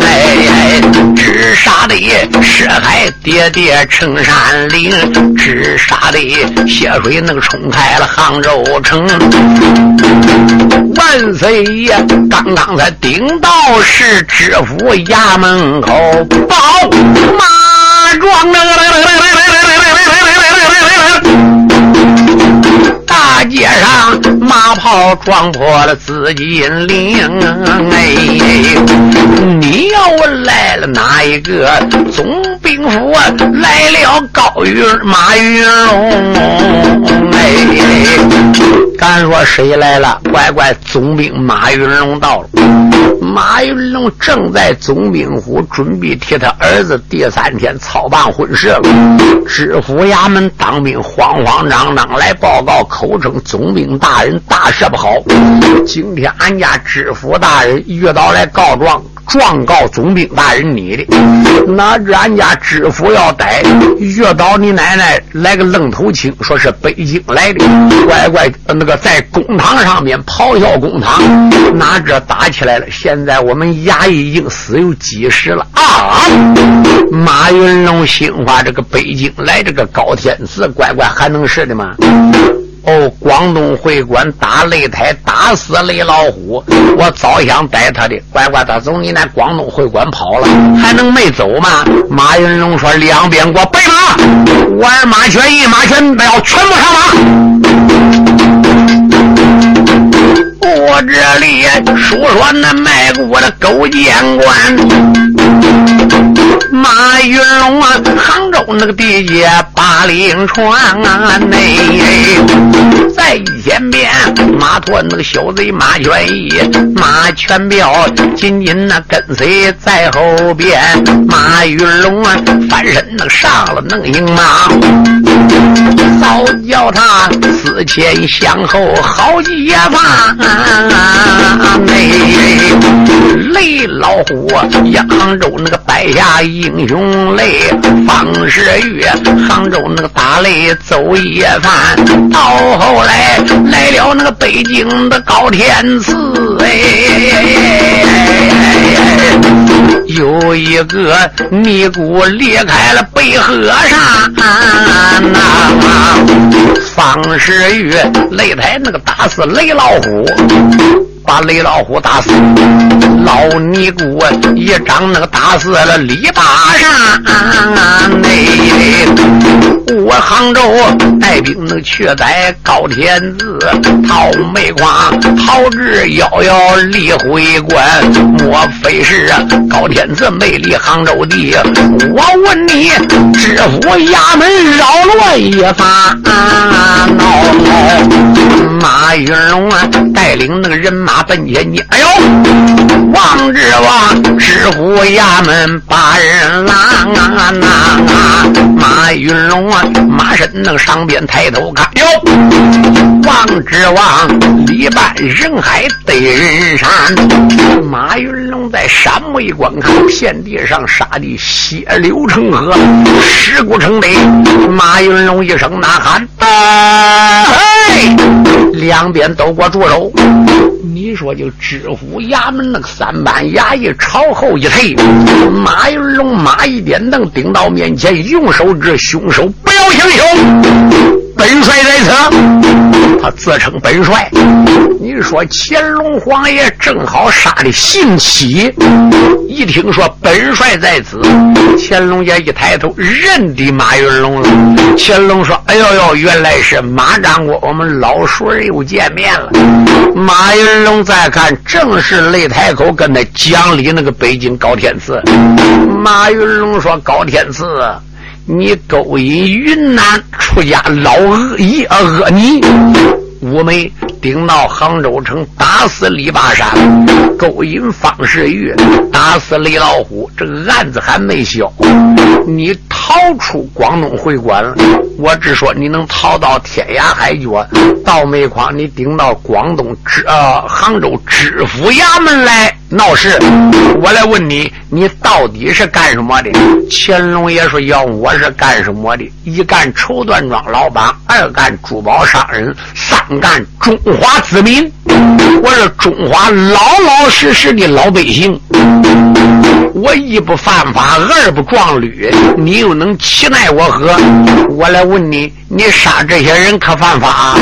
[0.02, 0.80] 哎，
[1.16, 1.96] 只杀的
[2.42, 4.92] 尸骸叠叠成山岭，
[5.36, 6.20] 只杀的
[6.68, 9.08] 血水那个冲开了杭州城。
[10.96, 11.98] 万岁爷
[12.30, 13.50] 刚刚才顶到
[13.82, 15.90] 是知府衙门口，
[16.48, 16.56] 报
[17.38, 17.46] 马
[18.18, 19.49] 庄那
[23.40, 27.18] 大街上马炮撞破了紫金铃，
[27.90, 28.14] 哎，
[29.62, 31.72] 你要问来了哪一个？
[32.12, 32.26] 总
[32.62, 33.14] 兵府
[33.54, 36.34] 来了高云马云龙，
[37.32, 37.56] 哎，
[38.98, 40.20] 敢说谁来了？
[40.34, 42.50] 乖乖，总兵马云龙到了。
[43.22, 48.82] 马云龙正在总兵府准备替他儿子第三天操办婚事了。
[49.48, 55.10] 知府衙门当兵慌慌张张来报告，口称总兵大人大事不好。
[55.86, 59.02] 今天俺家知府大人遇到来告状。
[59.30, 61.06] 状告总兵大人，你的
[61.68, 63.62] 哪知俺家知府要逮，
[64.00, 67.64] 遇到你奶奶来个愣头青，说是北京来的，
[68.08, 71.22] 乖乖那个在公堂上面咆哮公堂，
[71.78, 72.88] 哪知打起来了。
[72.90, 76.26] 现在我们衙役已经死有几十了啊！
[77.12, 81.94] 马云龙心话，这个北京来这个高天赐，乖乖还能是的吗？
[82.84, 86.64] 哦，广东会馆打擂台打死雷老虎，
[86.98, 90.48] 我早想逮他的，乖乖他从你那广东会馆跑了，
[90.82, 91.86] 还能没走吗？
[92.10, 94.16] 马云龙说：“两边给我备马，
[94.78, 97.00] 我马全一马全要全部上马。”
[100.72, 101.64] 我这里
[101.98, 104.78] 说说那卖国的勾践官。
[106.72, 111.78] 马云龙啊，杭州那个地界八岭川啊内，
[113.16, 114.12] 在前边
[114.60, 116.52] 马驮那个小贼马全义，
[116.96, 120.80] 马全彪紧紧那跟随在后边。
[121.28, 122.36] 马云龙啊，
[122.70, 124.70] 翻身那上了能行马，
[126.22, 130.38] 早叫他思前想后好几番。
[131.86, 132.19] 内雷老
[134.28, 134.48] 虎，
[135.10, 136.42] 杭州那个白下。
[136.42, 137.60] 英雄泪，
[138.08, 139.04] 方世玉，
[139.48, 142.40] 杭州那个打擂走一番，到
[142.80, 143.38] 后来
[143.72, 146.16] 来了那个北京的高天赐，
[146.60, 146.70] 哎，
[150.08, 151.18] 有一个
[151.52, 154.34] 尼姑离开了北河山，
[155.34, 155.60] 那
[156.96, 157.94] 方世玉
[158.32, 160.26] 擂台那个打死雷老虎。
[161.26, 162.32] 把雷老虎打死，
[163.24, 164.20] 老尼姑
[164.56, 166.42] 一掌那个打死了李八
[166.74, 166.90] 山。
[170.08, 170.62] 我杭州
[171.20, 173.60] 带兵那去逮高天子，
[174.08, 177.86] 陶煤矿陶至遥遥立回关。
[178.40, 179.32] 莫非是
[179.70, 181.56] 高天子没离杭州地？
[182.12, 182.90] 我问你，
[183.38, 186.20] 知府衙门扰乱一番。
[187.16, 191.20] 闹闹马云龙啊，带领那个人马。
[191.30, 192.08] 奔前你，哎呦！
[193.14, 196.76] 王之王，知府衙门把人拦
[197.62, 198.48] 啊！
[198.76, 202.04] 马云龙啊，马身那个上边抬头看，哟！
[203.28, 206.90] 王之王，里半人海对人山。
[207.84, 212.74] 马云龙在山尾观看，遍地上杀的血流成河，
[213.22, 214.16] 尸骨成堆。
[214.68, 216.28] 马云龙一声呐喊
[218.74, 220.12] ：“！”两边都给我住手！
[220.94, 224.96] 你说就知府衙门那个三班衙役朝后一退，
[225.52, 230.28] 马云龙马一点灯顶到面前，用手指凶手，不要行凶。
[231.40, 232.12] 本帅在此，
[233.22, 234.30] 他自称本帅。
[235.00, 238.70] 你说乾隆皇爷正好杀的兴起，
[239.48, 241.18] 一听说本帅在此，
[241.78, 244.50] 乾隆爷一抬头认得马云龙了。
[244.98, 249.50] 乾隆说：“哎呦呦，原来是马长官，我们老熟人又见面了。”
[250.14, 255.22] 马云龙再看，正是擂台口跟他讲理那个北京高天赐。
[256.04, 257.66] 马云龙说：“高天赐。”
[258.52, 260.04] 你勾引云南
[260.40, 262.60] 出家老恶一恶尼，
[263.42, 266.68] 五妹顶到杭州城，打死李八山，
[267.38, 268.74] 勾引方世玉，
[269.14, 271.72] 打死李老虎，这个案子还没消。
[272.48, 274.66] 你逃出广东会馆，
[275.20, 277.64] 我只说你能逃到天涯海角，
[278.10, 282.76] 到煤矿你顶到广东知呃杭州知府衙门来。
[282.92, 283.38] 闹事！
[284.02, 286.50] 我来问你，你到底是干什么的？
[286.90, 289.32] 乾隆爷说要我是干什么的？
[289.44, 294.92] 一干绸缎庄老板，二干珠宝商人，三干中华子民。
[295.62, 298.60] 我是中华老老实实的老百姓。
[299.94, 304.16] 我一不犯法，二不撞律，你又能欺奈我何？
[304.70, 307.58] 我来问你，你杀这些人可犯法？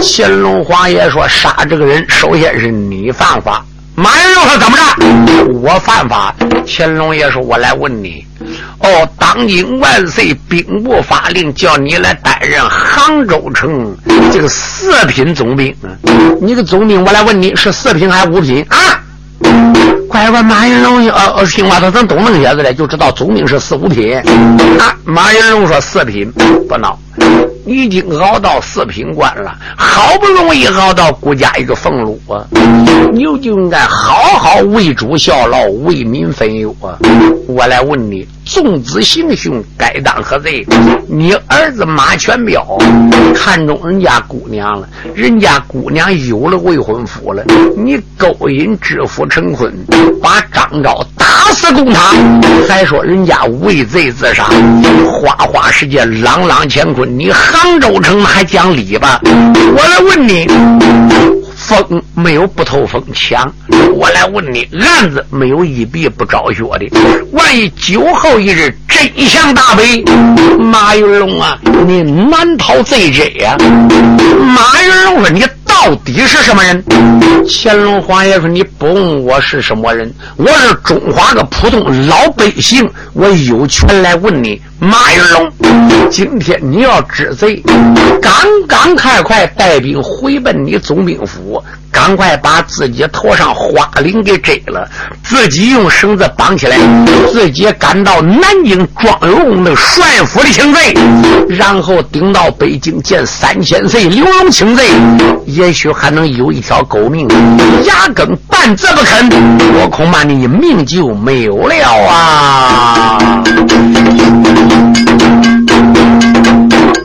[0.00, 3.64] 乾隆皇爷说杀这个人，首先是你犯法。
[3.94, 5.52] 马云龙说：“怎么着？
[5.60, 6.34] 我犯法？”
[6.66, 8.24] 乾隆爷说：“我来问你，
[8.78, 13.94] 哦，当今万岁兵部法令，叫你来担任杭州城
[14.32, 15.74] 这个四品总兵。
[16.40, 18.98] 你个总兵，我来问你是四品还是五品啊？”
[20.12, 22.74] 乖乖，马云龙呃呃，听话，他怎懂那些子嘞？
[22.74, 24.14] 就知道总兵是四五品
[24.78, 24.94] 啊。
[25.04, 26.30] 马云龙说：“四品，
[26.68, 26.94] 不孬。”
[27.64, 32.44] 已经熬到四品官了，好不容易熬到国家一个俸禄啊，
[33.12, 36.98] 你就应该好好为主效劳，为民分忧啊！
[37.46, 38.26] 我来问你。
[38.44, 40.66] 纵子行凶，该当何罪？
[41.06, 42.76] 你儿子马全彪
[43.34, 47.44] 看中人家姑娘了，人家姑娘有了未婚夫了，
[47.76, 49.72] 你勾引知府陈坤，
[50.20, 54.50] 把张昭打死公堂，还说人家为贼自杀，
[55.06, 59.20] 花花世界，朗朗乾坤，你杭州城还讲理吧？
[59.24, 60.46] 我来问你。
[61.54, 63.50] 风没有不透风墙，
[63.94, 66.90] 我来问你，案子没有一笔不着血的。
[67.30, 69.82] 万一酒后一日真相大白，
[70.58, 73.56] 马云龙啊，你难逃罪责呀！
[73.58, 76.84] 马云龙说：“你。”到底是什么人？
[77.48, 84.60] 乾隆皇爷说：“你不问我是什么人，我是中华的普通老百姓，我有权来问你。
[84.84, 87.62] 马云龙，今天你要知贼，
[88.20, 88.32] 赶
[88.66, 91.62] 赶快快带兵回奔你总兵府。”
[91.92, 94.88] 赶快把自己头上花翎给摘了，
[95.22, 96.78] 自己用绳子绑起来，
[97.30, 100.94] 自己赶到南京庄荣的帅府里请罪，
[101.50, 104.86] 然后顶到北京见三千岁刘荣请罪，
[105.44, 107.28] 也许还能有一条狗命。
[107.84, 109.28] 压根半字不肯，
[109.74, 111.74] 我恐怕你命就没有了
[112.08, 113.18] 啊！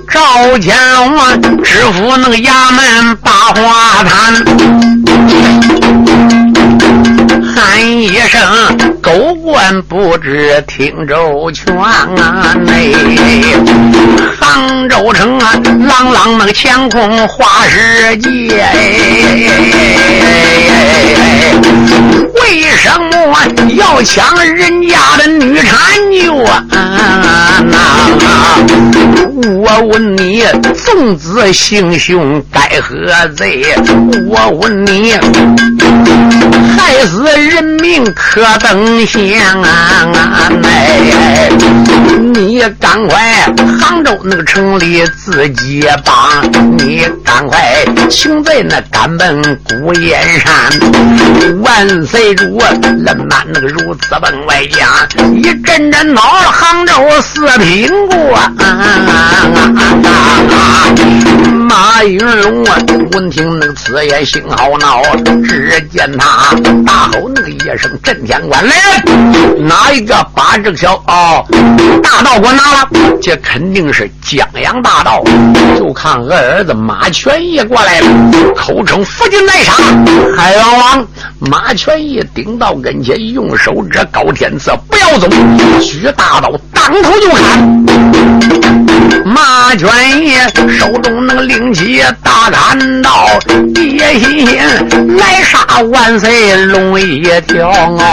[0.10, 0.20] 赵
[0.62, 1.22] 乾隆啊，
[1.64, 4.12] 知府那个衙门把花坛，
[7.60, 8.40] 喊一声
[9.02, 12.56] 狗官不知听周全啊！
[12.64, 12.94] 内
[14.40, 15.54] 杭州城啊，
[15.88, 18.64] 朗朗那个乾坤花世界，
[22.36, 23.36] 为什么
[23.70, 25.66] 要抢人家的女婵
[26.12, 26.30] 娟
[26.80, 27.64] 啊？
[29.60, 30.44] 我问你，
[30.76, 33.66] 纵子行凶该何罪？
[34.30, 35.14] 我问你，
[36.78, 40.14] 害死人命可等闲啊？
[40.64, 41.50] 哎，
[42.34, 43.46] 你赶快
[43.80, 46.44] 杭州那个城里自己帮，
[46.78, 52.46] 你赶快请在那赶奔孤雁山，万岁主
[52.84, 54.88] 人满那个如此奔外江，
[55.36, 58.38] 一阵阵闹杭州四品国。
[61.68, 62.78] 马云龙啊，
[63.14, 65.02] 闻听那个此言，心好恼。
[65.48, 66.54] 只见他
[66.86, 69.68] 大吼那个一声：“震天官来人！
[69.68, 71.46] 哪一个把这个小哦
[72.02, 72.90] 大道给我拿了？
[73.22, 75.24] 这肯定是江洋大盗。
[75.78, 78.08] 就看二儿子马全义过来了，
[78.56, 79.74] 口称福晋来杀
[80.36, 81.08] 海王王。
[81.40, 85.28] 马全义顶到跟前，用手指高天赐，不要走，
[85.82, 87.60] 举大刀当头就砍。
[89.26, 89.88] 马全
[90.26, 90.36] 义
[90.70, 93.28] 手中那个令旗大砍刀，
[93.76, 94.58] 一心心
[95.18, 98.04] 来杀万岁龙一条啊！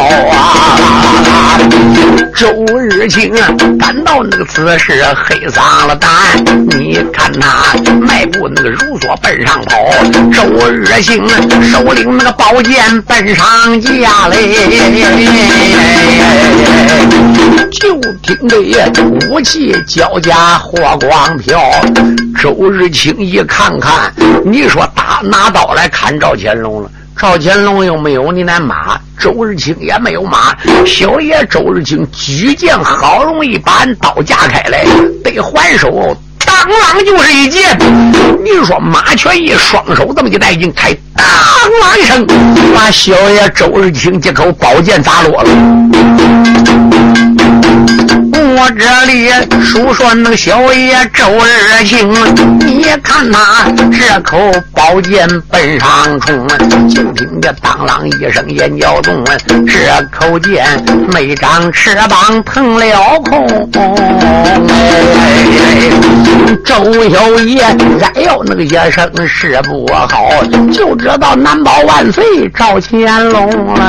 [2.34, 3.32] 周日清
[3.78, 6.10] 感到那个此时黑丧了胆，
[6.70, 9.78] 你看他迈步那个如梭奔上跑，
[10.32, 11.26] 周日清
[11.70, 12.74] 手领那个宝剑。
[13.02, 14.54] 奔上架嘞，
[17.70, 18.58] 就听得
[19.30, 21.60] 武器交加，火光飘。
[22.40, 24.12] 周日清一看看，
[24.44, 26.90] 你说打拿刀来砍赵乾隆了？
[27.16, 30.54] 赵乾隆又没有你那马，周日清也没有马。
[30.84, 34.84] 小爷周日清举剑，好容易把俺刀架开来，
[35.22, 36.14] 得还手。
[36.44, 37.78] 当啷就是一剑，
[38.42, 41.24] 你说马全义双手这么一带劲，开当
[41.80, 42.26] 啷一声，
[42.74, 45.50] 把小爷周日清这口宝剑砸落了。
[48.56, 49.28] 我这里
[49.64, 52.08] 数说那个小爷周日清，
[52.60, 54.38] 你看他这口
[54.72, 56.46] 宝剑奔上冲，
[56.88, 59.24] 就听这当啷一声眼角动，
[59.66, 60.64] 这口剑
[61.12, 63.68] 没长翅膀腾了空。
[66.64, 67.62] 周小爷
[68.14, 70.30] 哎呦那个一声是不好，
[70.72, 73.84] 就知道难保万岁赵乾隆了。